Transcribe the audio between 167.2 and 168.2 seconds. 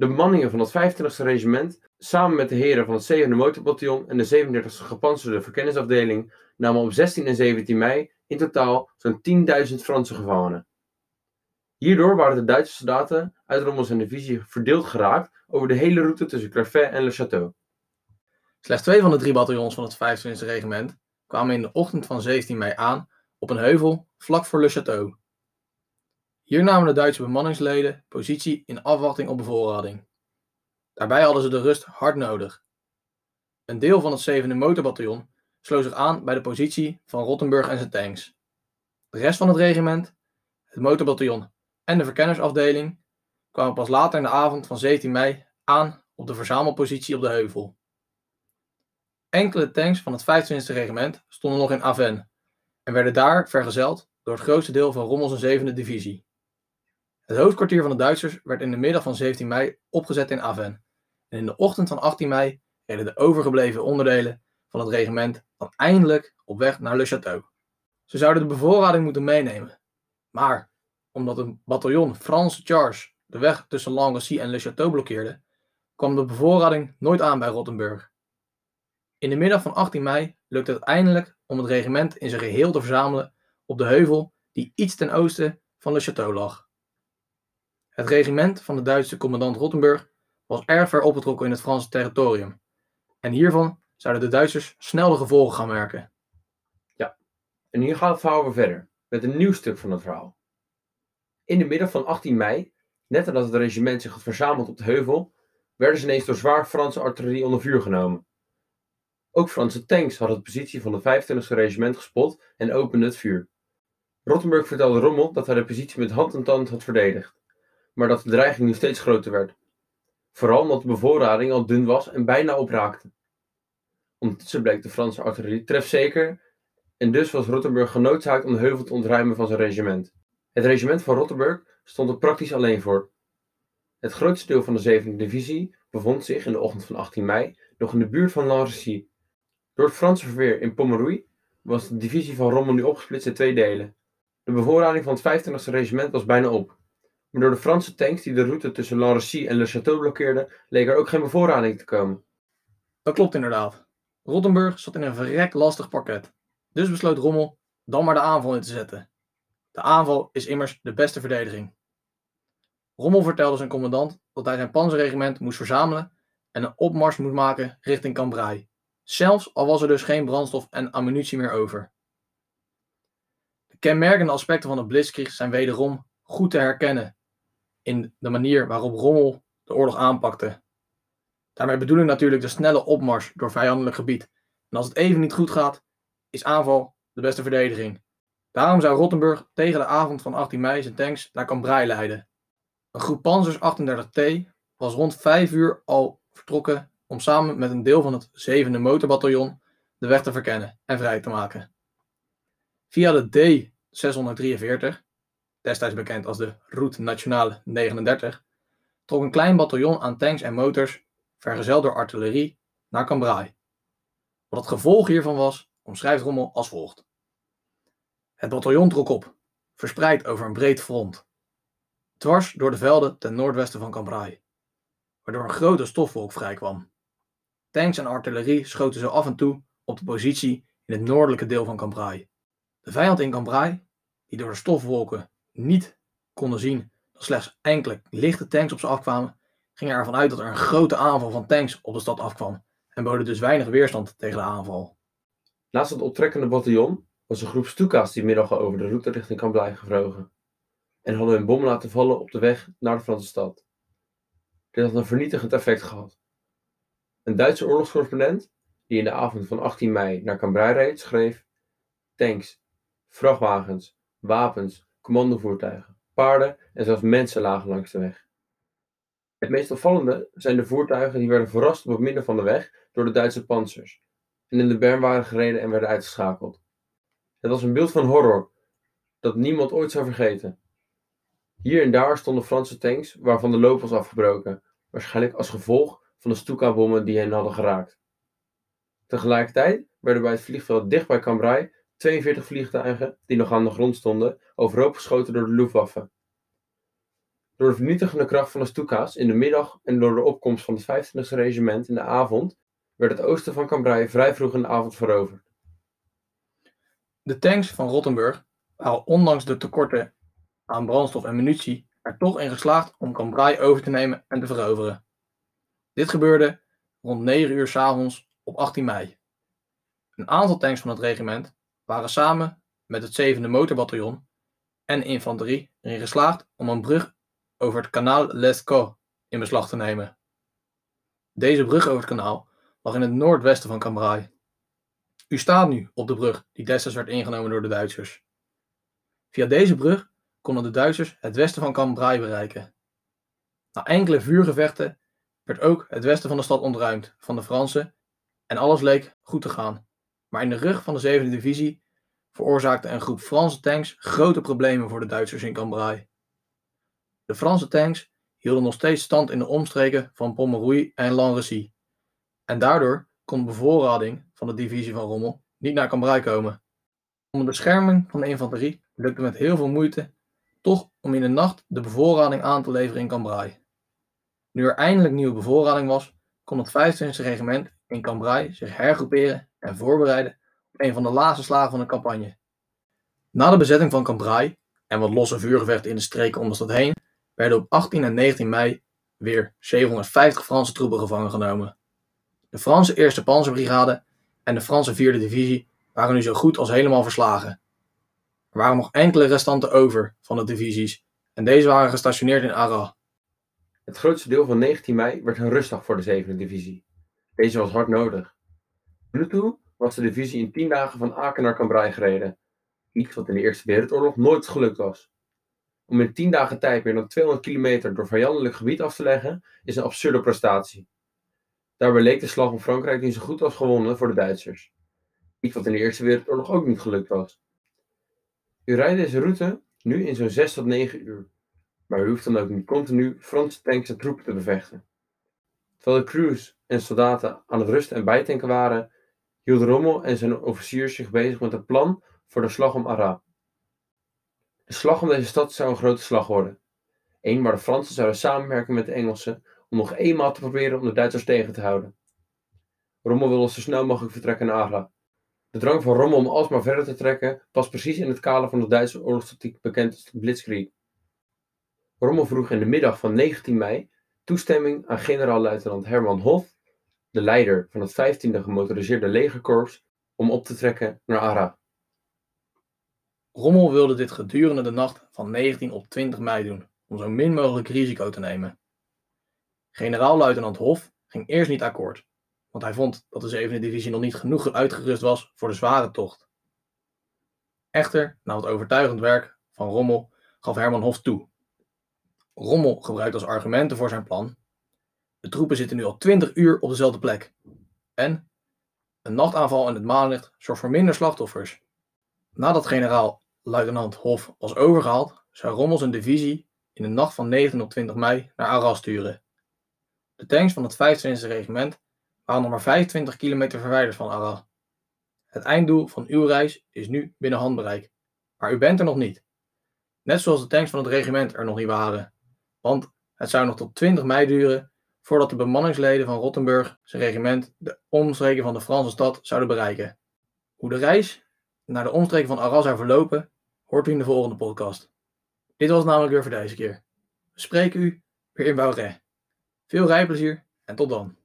maken richting